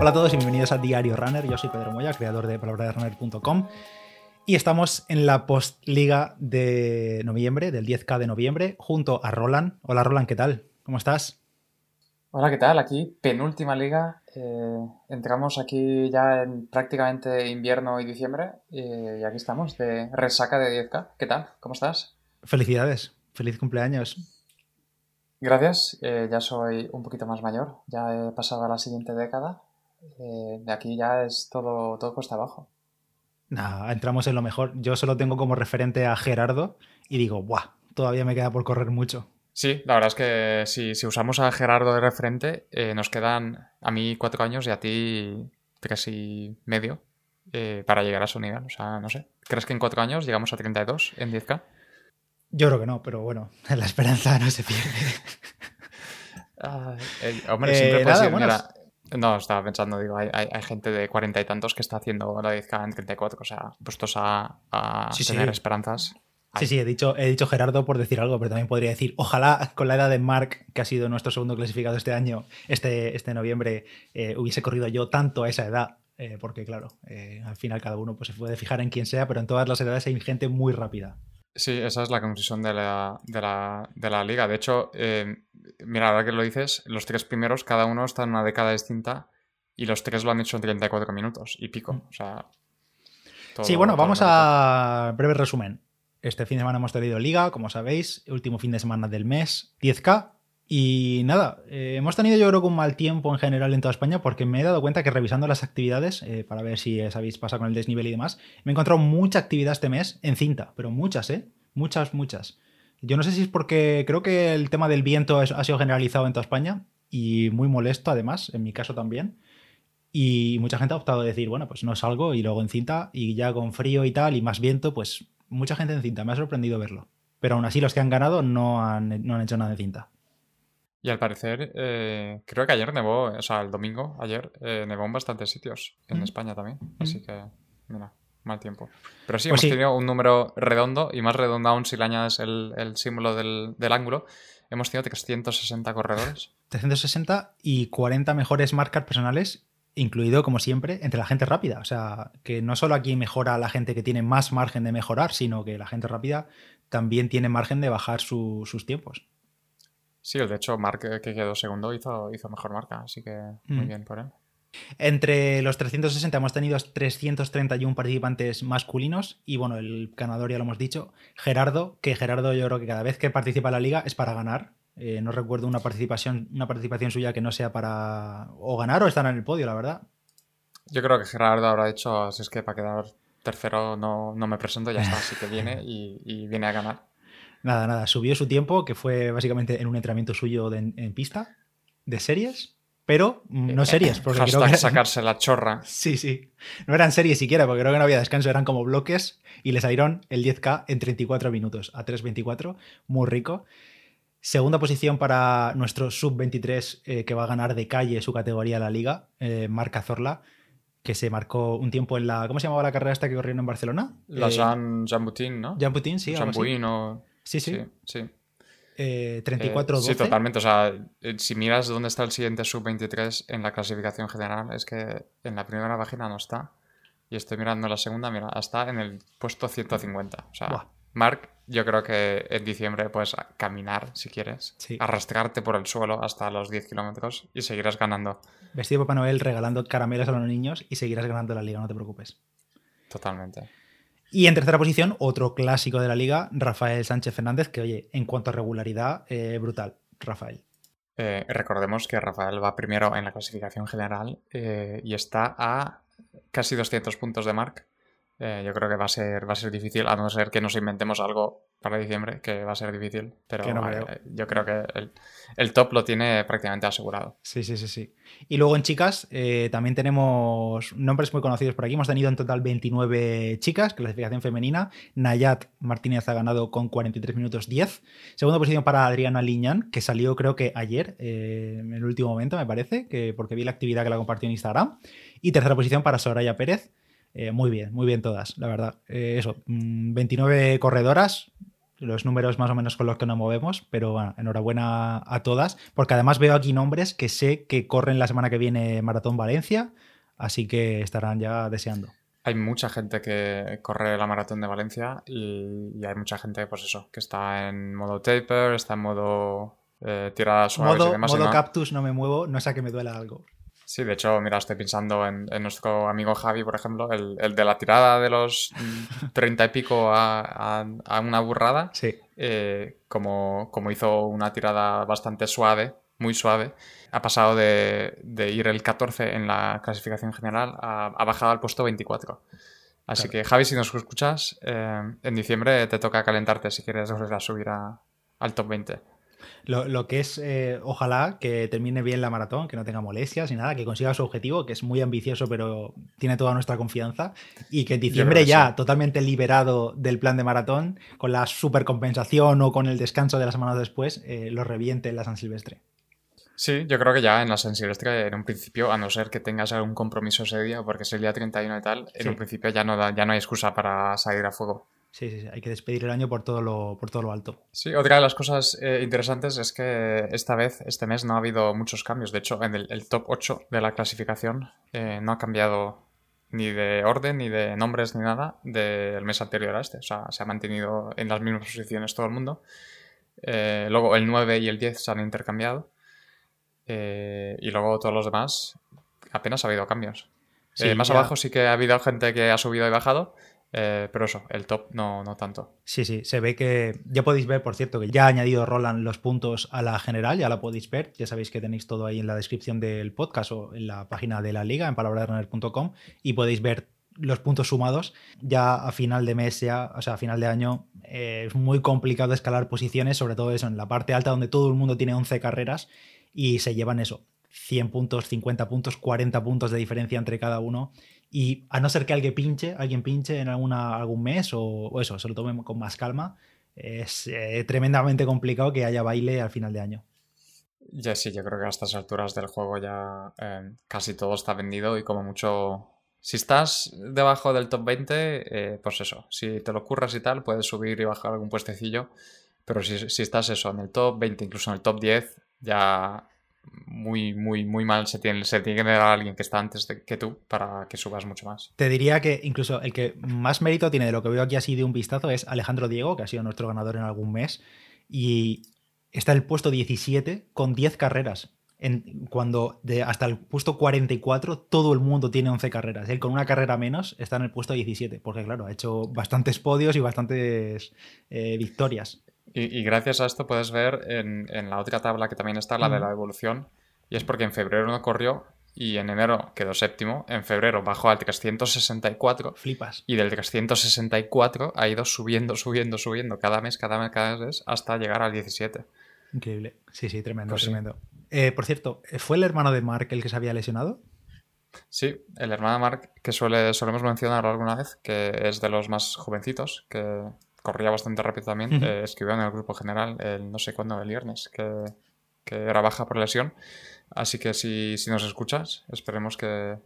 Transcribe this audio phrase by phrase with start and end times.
[0.00, 1.46] Hola a todos y bienvenidos a Diario Runner.
[1.46, 3.66] Yo soy Pedro Moya, creador de palabraderunner.com.
[4.46, 9.74] Y estamos en la postliga de noviembre, del 10K de noviembre, junto a Roland.
[9.82, 10.64] Hola Roland, ¿qué tal?
[10.84, 11.40] ¿Cómo estás?
[12.30, 12.78] Hola, ¿qué tal?
[12.78, 14.22] Aquí, penúltima liga.
[14.34, 18.52] Eh, entramos aquí ya en prácticamente invierno y diciembre.
[18.70, 21.08] eh, y aquí estamos, de resaca de 10K.
[21.18, 21.48] ¿Qué tal?
[21.60, 22.16] ¿Cómo estás?
[22.44, 24.16] Felicidades, feliz cumpleaños.
[25.40, 25.98] Gracias.
[26.02, 27.76] eh, ya soy un poquito más mayor.
[27.86, 29.62] Ya he pasado a la siguiente década.
[30.18, 32.68] Eh, de aquí ya es todo, todo cuesta abajo.
[33.50, 34.72] Nah, entramos en lo mejor.
[34.76, 36.76] Yo solo tengo como referente a Gerardo
[37.08, 37.72] y digo, ¡buah!
[37.94, 39.28] Todavía me queda por correr mucho.
[39.52, 43.68] Sí, la verdad es que si, si usamos a Gerardo de referente, eh, nos quedan
[43.80, 47.00] a mí cuatro años y a ti tres y medio
[47.52, 48.64] eh, para llegar a su nivel.
[48.64, 49.26] O sea, no sé.
[49.40, 51.62] ¿Crees que en cuatro años llegamos a 32 en 10K?
[52.50, 54.90] Yo creo que no, pero bueno, la esperanza no se pierde.
[57.22, 58.68] Eh, hombre, Eh, siempre puedes nada, ir, bueno, mira,
[59.16, 62.40] No, estaba pensando, digo, hay, hay- hay gente de cuarenta y tantos que está haciendo
[62.42, 65.32] la 10K en 34, o sea, puestos a, a Sí, sí.
[65.32, 66.14] tener esperanzas.
[66.58, 69.72] Sí, sí, he dicho, he dicho Gerardo por decir algo, pero también podría decir, ojalá
[69.74, 73.34] con la edad de Mark, que ha sido nuestro segundo clasificado este año, este, este
[73.34, 75.98] noviembre, eh, hubiese corrido yo tanto a esa edad.
[76.20, 79.28] eh, porque claro, eh, al final cada uno pues, se puede fijar en quién sea,
[79.28, 81.16] pero en todas las edades hay gente muy rápida.
[81.58, 84.46] Sí, esa es la conclusión de la, de la, de la liga.
[84.46, 85.42] De hecho, eh,
[85.84, 89.28] mira, ahora que lo dices, los tres primeros, cada uno está en una década distinta
[89.76, 92.04] y los tres lo han hecho en 34 minutos y pico.
[92.08, 92.46] O sea.
[93.54, 95.80] todo- sí, bueno, vamos a breve resumen.
[96.22, 99.74] Este fin de semana hemos tenido liga, como sabéis, último fin de semana del mes,
[99.80, 100.32] 10K.
[100.70, 103.90] Y nada, eh, hemos tenido yo creo que un mal tiempo en general en toda
[103.90, 107.38] España porque me he dado cuenta que revisando las actividades, eh, para ver si sabéis
[107.38, 110.74] pasa con el desnivel y demás, me he encontrado mucha actividad este mes en cinta,
[110.76, 111.48] pero muchas, ¿eh?
[111.72, 112.58] Muchas, muchas.
[113.00, 116.26] Yo no sé si es porque creo que el tema del viento ha sido generalizado
[116.26, 119.38] en toda España y muy molesto además, en mi caso también.
[120.12, 123.08] Y mucha gente ha optado a decir, bueno, pues no salgo y luego en cinta
[123.14, 126.24] y ya con frío y tal y más viento, pues mucha gente en cinta.
[126.24, 127.08] Me ha sorprendido verlo.
[127.40, 130.10] Pero aún así los que han ganado no han, no han hecho nada de cinta.
[131.02, 135.04] Y al parecer, eh, creo que ayer nevó, o sea, el domingo, ayer, eh, nevó
[135.06, 136.22] en bastantes sitios, en Mm.
[136.24, 136.78] España también.
[136.98, 137.44] Así que,
[137.86, 138.12] mira,
[138.44, 138.88] mal tiempo.
[139.26, 139.70] Pero sí, Pues hemos sí.
[139.70, 143.74] tenido un número redondo, y más redondo aún si le añades el, el símbolo del,
[143.78, 144.26] del ángulo.
[144.70, 146.50] Hemos tenido 360 corredores.
[146.68, 151.78] 360 y 40 mejores marcas personales, incluido, como siempre, entre la gente rápida.
[151.78, 155.32] O sea, que no solo aquí mejora la gente que tiene más margen de mejorar,
[155.32, 156.48] sino que la gente rápida
[156.88, 159.26] también tiene margen de bajar su- sus tiempos.
[160.20, 163.36] Sí, de hecho, Mark, eh, que quedó segundo, hizo, hizo mejor marca, así que
[163.66, 163.88] muy Mm.
[163.88, 164.26] bien por él.
[164.98, 170.78] Entre los 360 hemos tenido 331 participantes masculinos y bueno, el ganador ya lo hemos
[170.78, 174.14] dicho, Gerardo, que Gerardo yo creo que cada vez que participa en la liga es
[174.14, 174.72] para ganar.
[174.96, 179.06] Eh, no recuerdo una participación, una participación suya que no sea para o ganar o
[179.06, 180.02] estar en el podio, la verdad.
[180.90, 183.04] Yo creo que Gerardo habrá dicho, si es que para quedar
[183.42, 187.02] tercero no, no me presento, ya está, así que viene y, y viene a ganar.
[187.62, 191.56] Nada, nada, subió su tiempo, que fue básicamente en un entrenamiento suyo de- en, pista,
[192.06, 194.76] de series, pero mm, no series, porque creo que...
[194.76, 195.80] sacarse la chorra.
[195.84, 196.52] Sí, sí.
[196.86, 199.80] No eran series siquiera, porque creo que no había descanso, eran como bloques y le
[199.80, 202.76] salieron el 10K en 34 minutos a 3.24,
[203.06, 203.64] muy rico.
[204.40, 208.82] Segunda posición para nuestro sub-23 eh, que va a ganar de calle su categoría en
[208.82, 210.42] la liga, eh, Marca Zorla,
[211.02, 212.46] que se marcó un tiempo en la...
[212.46, 214.12] ¿Cómo se llamaba la carrera esta que corrieron en Barcelona?
[214.28, 215.76] La Eh, Jean, Jean Boutin, ¿no?
[215.78, 216.48] Jean Putin, sí, Jean
[216.84, 217.24] o...
[217.48, 217.76] Sí, sí.
[217.76, 218.18] Sí, sí.
[218.98, 220.02] Eh, Eh, 34-12.
[220.02, 220.58] sí, totalmente.
[220.58, 220.92] O sea,
[221.22, 225.54] eh, si miras dónde está el siguiente sub-23 en la clasificación general, es que en
[225.56, 226.72] la primera página no está.
[227.30, 230.44] Y estoy mirando la segunda, mira, está en el puesto 150.
[230.50, 230.84] O sea, Buah.
[231.14, 234.96] Mark, yo creo que en diciembre puedes caminar, si quieres, Sí.
[235.00, 238.40] arrastrarte por el suelo hasta los 10 kilómetros y seguirás ganando.
[238.74, 241.88] Vestido de Papá Noel regalando caramelos a los niños y seguirás ganando la liga, no
[241.88, 242.36] te preocupes.
[243.08, 243.70] Totalmente.
[244.30, 248.26] Y en tercera posición, otro clásico de la liga, Rafael Sánchez Fernández, que oye, en
[248.26, 250.60] cuanto a regularidad, eh, brutal, Rafael.
[251.16, 256.02] Eh, recordemos que Rafael va primero en la clasificación general eh, y está a
[256.50, 257.86] casi 200 puntos de Mark.
[258.40, 260.76] Yo creo que va a ser va a ser difícil, a no ser que nos
[260.76, 263.34] inventemos algo para diciembre, que va a ser difícil.
[263.46, 264.06] Pero Que no creo.
[264.34, 265.12] yo creo que el,
[265.56, 267.36] el top lo tiene prácticamente asegurado.
[267.42, 268.14] Sí, sí, sí, sí.
[268.48, 271.94] Y luego en chicas eh, también tenemos nombres muy conocidos por aquí.
[271.94, 274.90] Hemos tenido en total 29 chicas, clasificación femenina.
[275.14, 278.02] Nayat Martínez ha ganado con 43 minutos 10.
[278.34, 282.56] Segunda posición para Adriana Liñán, que salió creo que ayer, eh, en el último momento
[282.56, 284.98] me parece, que porque vi la actividad que la compartió en Instagram.
[285.40, 286.90] Y tercera posición para Soraya Pérez.
[287.34, 288.96] Eh, muy bien, muy bien todas, la verdad.
[289.06, 291.52] Eh, eso, mm, 29 corredoras,
[291.98, 295.78] los números más o menos con los que nos movemos, pero bueno, enhorabuena a todas,
[295.94, 299.92] porque además veo aquí nombres que sé que corren la semana que viene Maratón Valencia,
[300.36, 302.08] así que estarán ya deseando.
[302.44, 307.10] Hay mucha gente que corre la maratón de Valencia y, hay mucha gente, pues eso,
[307.12, 312.00] que está en modo taper, está en modo eh, tirada suave modo, Modo cactus no
[312.00, 313.44] me muevo, no sé a que me duela algo.
[313.88, 317.78] Sí, de hecho, mira, estoy pensando en, nuestro amigo Javi, por ejemplo, el, de la
[317.78, 318.70] tirada de los
[319.32, 320.84] 30 y pico a,
[321.22, 321.88] una burrada.
[321.94, 322.14] Sí.
[322.36, 326.74] Eh, como, como hizo una tirada bastante suave, muy suave,
[327.12, 328.20] ha pasado de,
[328.52, 332.42] ir el 14 en la clasificación general a, ha bajado al puesto 24.
[333.06, 337.32] Así que, Javi, si nos escuchas, eh, en diciembre te toca calentarte si quieres volver
[337.32, 339.00] a subir al top 20.
[339.64, 343.56] Lo, que es, eh, ojalá que termine bien la maratón, que no tenga molestias ni
[343.56, 347.34] nada, que consiga su objetivo, que es muy ambicioso, pero tiene toda nuestra confianza.
[347.70, 352.72] Y que en diciembre ya, totalmente liberado del plan de maratón, con la supercompensación o
[352.72, 355.80] con el descanso de las semanas después, eh, lo reviente en la San Silvestre.
[356.58, 359.30] Sí, yo creo que ya en la San Silvestre, en un principio, a no ser
[359.30, 362.34] que tengas algún compromiso ese día, porque es el día 31 y tal, en un
[362.34, 364.88] principio ya no, da, ya no hay excusa para salir a fuego.
[365.10, 367.66] Sí, sí, sí, hay que despedir el año por todo lo, por todo lo alto.
[367.72, 371.38] Sí, otra de las cosas eh, interesantes es que esta vez, este mes, no ha
[371.38, 372.30] habido muchos cambios.
[372.30, 376.06] De hecho, en el, top 8 de la clasificación eh, no ha cambiado
[376.50, 379.98] ni de orden, ni de nombres, ni nada del mes anterior a este.
[379.98, 382.62] O sea, se ha mantenido en las mismas posiciones todo el mundo.
[383.42, 385.90] Eh, luego el 9 y el 10 se han intercambiado.
[386.86, 388.78] y luego todos los demás
[389.32, 390.28] apenas ha habido cambios.
[390.96, 393.34] más abajo sí que ha habido gente que ha subido y bajado.
[393.72, 395.74] Eh, pero eso, el top no, no tanto.
[395.84, 399.04] Sí, sí, se ve que ya podéis ver, por cierto, que ya ha añadido Roland
[399.04, 402.18] los puntos a la general, ya la podéis ver, ya sabéis que tenéis todo ahí
[402.18, 405.92] en la descripción del podcast o en la página de la liga, en palabrasrunner.com,
[406.22, 406.88] y podéis ver
[407.18, 408.14] los puntos sumados.
[408.40, 411.80] Ya a final de mes, ya, o sea, a final de año, eh, es muy
[411.80, 415.14] complicado escalar posiciones, sobre todo eso, en la parte alta donde todo el mundo tiene
[415.14, 415.88] 11 carreras
[416.32, 420.92] y se llevan eso, 100 puntos, 50 puntos, 40 puntos de diferencia entre cada uno
[421.30, 425.18] y a no ser que alguien pinche, alguien pinche en alguna, algún mes o, eso,
[425.18, 426.36] se lo tome con más calma,
[426.74, 430.04] es eh, tremendamente complicado que haya baile al final de año.
[430.90, 434.54] Ya sí, yo creo que a estas alturas del juego ya eh, casi todo está
[434.54, 435.90] vendido y como mucho...
[436.20, 438.14] Si estás debajo del top 20,
[438.74, 442.10] eh, pues eso, si te lo curras y tal, puedes subir y bajar algún puestecillo,
[442.64, 446.28] pero si, si estás eso, en el top 20, incluso en el top 10, ya
[446.86, 449.86] muy, muy, muy mal se tiene, se tiene que tener a alguien que está antes
[449.86, 451.72] de, que tú para que subas mucho más.
[451.76, 454.74] Te diría que incluso el que más mérito tiene de lo que veo aquí así
[454.74, 457.62] de un vistazo es Alejandro Diego, que ha sido nuestro ganador en algún mes,
[458.08, 458.62] y
[459.12, 461.50] está en el puesto 17 con 10 carreras.
[461.80, 466.08] En, cuando de hasta el puesto 44 todo el mundo tiene 11 carreras.
[466.08, 469.60] Él con una carrera menos está en el puesto 17, porque claro, ha hecho bastantes
[469.60, 470.92] podios y bastantes
[471.30, 472.24] eh, victorias.
[472.54, 476.00] Y, gracias a esto puedes ver en, la otra tabla que también está, la de
[476.00, 476.68] la evolución,
[477.10, 481.10] y es porque en febrero no corrió y en enero quedó séptimo, en febrero bajó
[481.10, 482.54] al 364.
[482.54, 483.02] Flipas.
[483.06, 487.96] Y del 364 ha ido subiendo, subiendo, subiendo cada mes, cada mes, cada mes, hasta
[487.96, 488.84] llegar al 17.
[489.32, 489.76] Increíble.
[489.92, 490.96] Sí, sí, tremendo, pues tremendo.
[491.30, 494.00] Eh, por cierto, ¿fue el hermano de Mark el que se había lesionado?
[494.88, 498.88] Sí, el hermano de Mark, que suele, solemos mencionar alguna vez, que es de los
[498.88, 500.22] más jovencitos, que
[500.72, 504.08] corría bastante rápido también, eh, escribió en el grupo general el no sé cuándo, el
[504.08, 504.84] viernes, que,
[505.50, 506.52] era baja por lesión.
[507.10, 509.78] Así que si, nos escuchas, esperemos que,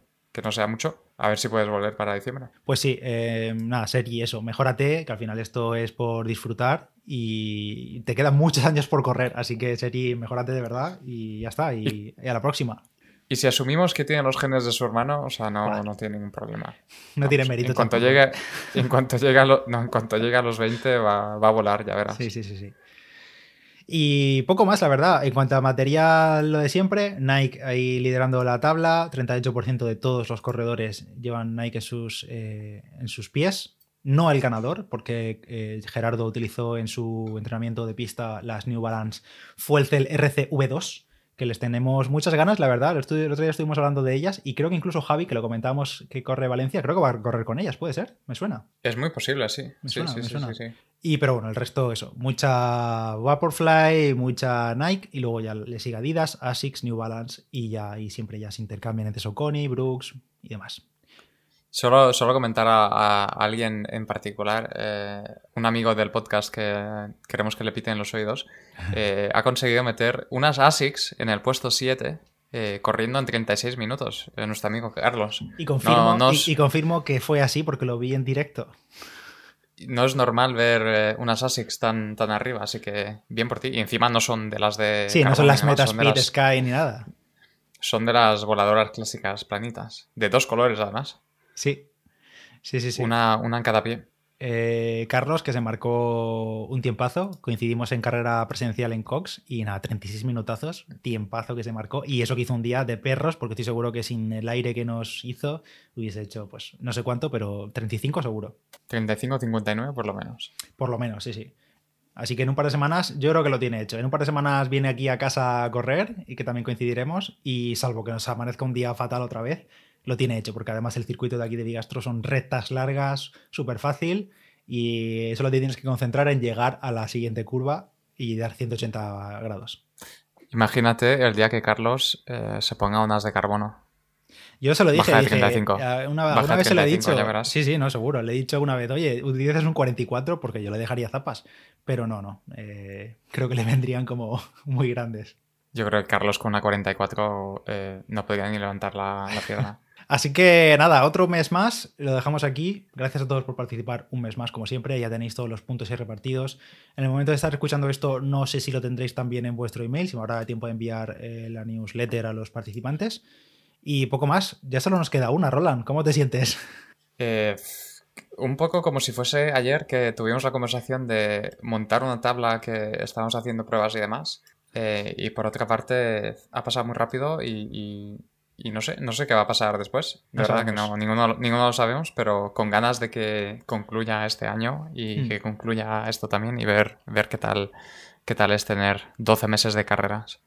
[0.43, 1.01] no sea mucho.
[1.17, 2.47] A ver si puedes volver para diciembre.
[2.65, 8.01] Pues sí, eh, nada, y eso, mejórate, que al final esto es por disfrutar y
[8.01, 11.73] te quedan muchos años por correr, así que Seri, mejórate de verdad y ya está,
[11.73, 12.83] y a la próxima.
[13.33, 16.17] Y si asumimos que tiene los genes de su hermano, o sea, no, no tiene
[16.17, 16.75] ningún problema.
[17.15, 17.69] No tiene mérito.
[17.69, 18.31] En cuanto, llegue,
[18.75, 21.95] en, cuanto llegue a en cuanto llegue a los 20 va, va, a volar, ya
[21.95, 22.15] verás.
[22.15, 22.71] Sí, sí, sí, sí.
[23.87, 25.25] Y poco más, la verdad.
[25.25, 30.29] En cuanto a material, lo de siempre, Nike ahí liderando la tabla, 38% de todos
[30.29, 33.79] los corredores llevan Nike en sus, eh, en sus pies.
[34.03, 39.23] No el ganador, porque eh, Gerardo utilizó en su entrenamiento de pista las New Balance
[39.57, 41.05] Fuelcel RCV2
[41.43, 42.95] que les tenemos muchas ganas, la verdad.
[42.95, 46.05] El, otro día estuvimos hablando de ellas y creo que incluso Javi, que lo comentábamos
[46.09, 48.17] que corre Valencia, creo que va a correr con ellas, ¿puede ser?
[48.27, 48.67] ¿Me suena?
[48.81, 49.63] Es muy posible, sí.
[49.81, 50.63] Me suena, sí, sí, Sí,
[51.01, 52.13] y pero bueno, el resto, eso.
[52.15, 57.99] Mucha Vaporfly, mucha Nike y luego ya le sigue Adidas, Asics, New Balance y ya
[57.99, 60.87] y siempre ya se intercambian entre Soconi, Brooks y demás.
[61.75, 65.23] Solo, solo comentar a, alguien en particular, eh,
[65.55, 68.45] un amigo del podcast que queremos que le piten los oídos,
[68.95, 72.19] eh, ha conseguido meter unas ASICS en el puesto 7
[72.51, 75.43] eh, corriendo en 36 minutos, nuestro amigo Carlos.
[75.57, 76.15] Y confirmo,
[76.45, 78.67] y, confirmo que fue así porque lo vi en directo.
[79.87, 83.69] no es normal ver unas ASICs tan, tan arriba, así que bien por ti.
[83.69, 85.07] Y encima no son de las de.
[85.09, 87.07] Sí, no son las Metaspeed Sky ni nada.
[87.79, 90.07] Son de las voladoras clásicas planitas.
[90.13, 91.19] De dos colores, además.
[91.53, 91.89] Sí.
[92.61, 93.01] Sí, sí, sí.
[93.01, 94.07] Una, una en cada pie.
[94.45, 97.31] Eh, Carlos, que se marcó un tiempazo.
[97.39, 102.03] Coincidimos en carrera presencial en Cox y nada, 36 minutazos, tiempazo que se marcó.
[102.05, 104.73] Y eso que hizo un día de perros, porque estoy seguro que sin el aire
[104.73, 105.63] que nos hizo
[105.95, 108.57] hubiese hecho, pues no sé cuánto, pero 35 seguro.
[108.87, 110.51] 35, 59 por lo menos.
[110.75, 111.53] Por lo menos, sí, sí.
[112.15, 113.97] Así que en un par de semanas yo creo que lo tiene hecho.
[113.97, 117.39] En un par de semanas viene aquí a casa a correr y que también coincidiremos.
[117.43, 119.67] Y salvo que nos amanezca un día fatal otra vez,
[120.05, 123.79] lo tiene hecho, porque además el circuito de aquí de Vigastro son rectas largas, súper
[123.79, 124.31] fácil,
[124.67, 129.39] y solo te tienes que concentrar en llegar a la siguiente curva y dar 180
[129.41, 129.85] grados.
[130.51, 133.77] Imagínate el día que Carlos eh, se ponga unas de carbono.
[134.61, 137.43] Yo se lo dije, eh, una, vez se lo he dicho.
[137.43, 138.21] Sí, sí, no, seguro.
[138.21, 141.43] Le he dicho una vez, oye, utilices un 44 porque yo le dejaría zapas.
[141.83, 142.43] Pero no, no.
[142.55, 145.35] Eh, creo que le vendrían como muy grandes.
[145.73, 147.63] Yo creo que Carlos con una 44
[148.07, 149.79] no podría ni levantar la, la pierna.
[150.13, 152.85] Así que nada, otro mes más, lo dejamos aquí.
[152.93, 154.99] Gracias a todos por participar un mes más, como siempre.
[154.99, 156.59] Ya tenéis todos los puntos repartidos.
[156.95, 159.83] En el momento de estar escuchando esto, no sé si lo tendréis también en vuestro
[159.83, 163.23] email, si me habrá tiempo de enviar eh, la newsletter a los participantes.
[163.81, 165.83] Y poco más, ya solo nos queda una, Roland.
[165.83, 166.59] ¿Cómo te sientes?
[167.17, 167.55] Eh,
[168.37, 172.99] un poco como si fuese ayer que tuvimos la conversación de montar una tabla que
[172.99, 174.43] estábamos haciendo pruebas y demás.
[174.75, 178.19] Eh, y por otra parte, ha pasado muy rápido y
[178.57, 180.23] no sé, no sé qué va a pasar después.
[180.31, 184.47] De verdad que no, ninguno, ninguno lo sabemos, pero con ganas de que concluya este
[184.47, 185.29] año y hmm.
[185.29, 187.71] que concluya esto también y ver, ver qué tal
[188.25, 190.39] qué tal es tener 12 meses de carreras.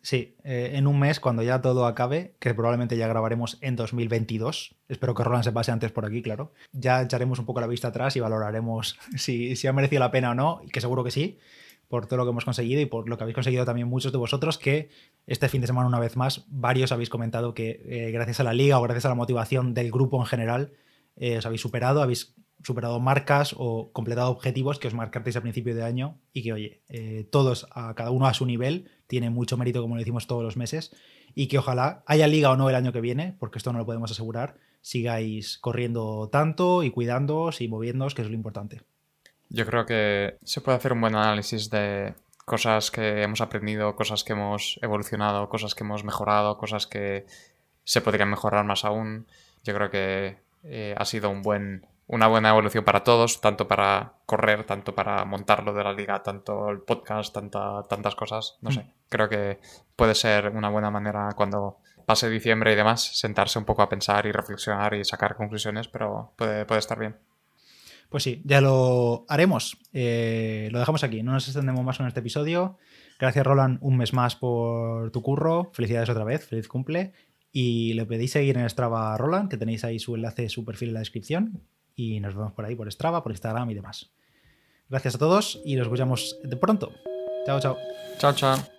[0.00, 4.74] Sí, eh, en un mes, cuando ya todo acabe, que probablemente ya grabaremos en 2022,
[4.88, 7.88] espero que Roland se pase antes por aquí, claro, ya echaremos un poco la vista
[7.88, 11.12] atrás y valoraremos si, si ha merecido la pena o no, y que seguro que
[11.12, 11.38] sí
[11.92, 14.16] por todo lo que hemos conseguido y por lo que habéis conseguido también muchos de
[14.16, 14.88] vosotros, que
[15.26, 18.54] este fin de semana, una vez más, varios habéis comentado que eh, gracias a la
[18.54, 20.72] liga o gracias a la motivación del grupo en general,
[21.16, 22.34] eh, os habéis superado, habéis
[22.64, 26.80] superado marcas o completado objetivos que os marcasteis a principio de año y que, oye,
[26.88, 30.42] eh, todos, a cada uno a su nivel, tiene mucho mérito, como lo decimos todos
[30.42, 30.96] los meses,
[31.34, 33.84] y que ojalá, haya liga o no el año que viene, porque esto no lo
[33.84, 38.80] podemos asegurar, sigáis corriendo tanto y cuidándoos y moviéndoos, que es lo importante.
[39.54, 42.14] Yo creo que se puede hacer un buen análisis de
[42.46, 47.26] cosas que hemos aprendido, cosas que hemos evolucionado, cosas que hemos mejorado, cosas que
[47.84, 49.26] se podrían mejorar más aún.
[49.62, 54.14] Yo creo que eh, ha sido un buen, una buena evolución para todos, tanto para
[54.24, 58.56] correr, tanto para montarlo de la liga, tanto el podcast, tanta, tantas cosas.
[58.62, 58.72] No mm.
[58.72, 59.60] sé, creo que
[59.96, 64.24] puede ser una buena manera cuando pase diciembre y demás, sentarse un poco a pensar
[64.24, 67.18] y reflexionar y sacar conclusiones, pero puede, puede estar bien.
[68.12, 69.78] Pues sí, ya lo haremos.
[69.94, 72.76] Eh, lo dejamos aquí, no nos extendemos más en este episodio.
[73.18, 75.70] Gracias, Roland, un mes más por tu curro.
[75.72, 77.14] Felicidades otra vez, feliz cumple.
[77.52, 80.88] Y le pedís seguir en Strava a Roland, que tenéis ahí su enlace, su perfil
[80.88, 81.62] en la descripción.
[81.96, 84.12] Y nos vemos por ahí, por Strava, por Instagram y demás.
[84.90, 86.92] Gracias a todos y nos escuchamos de pronto.
[87.46, 87.78] Chao, chao.
[88.18, 88.71] Chao, chao.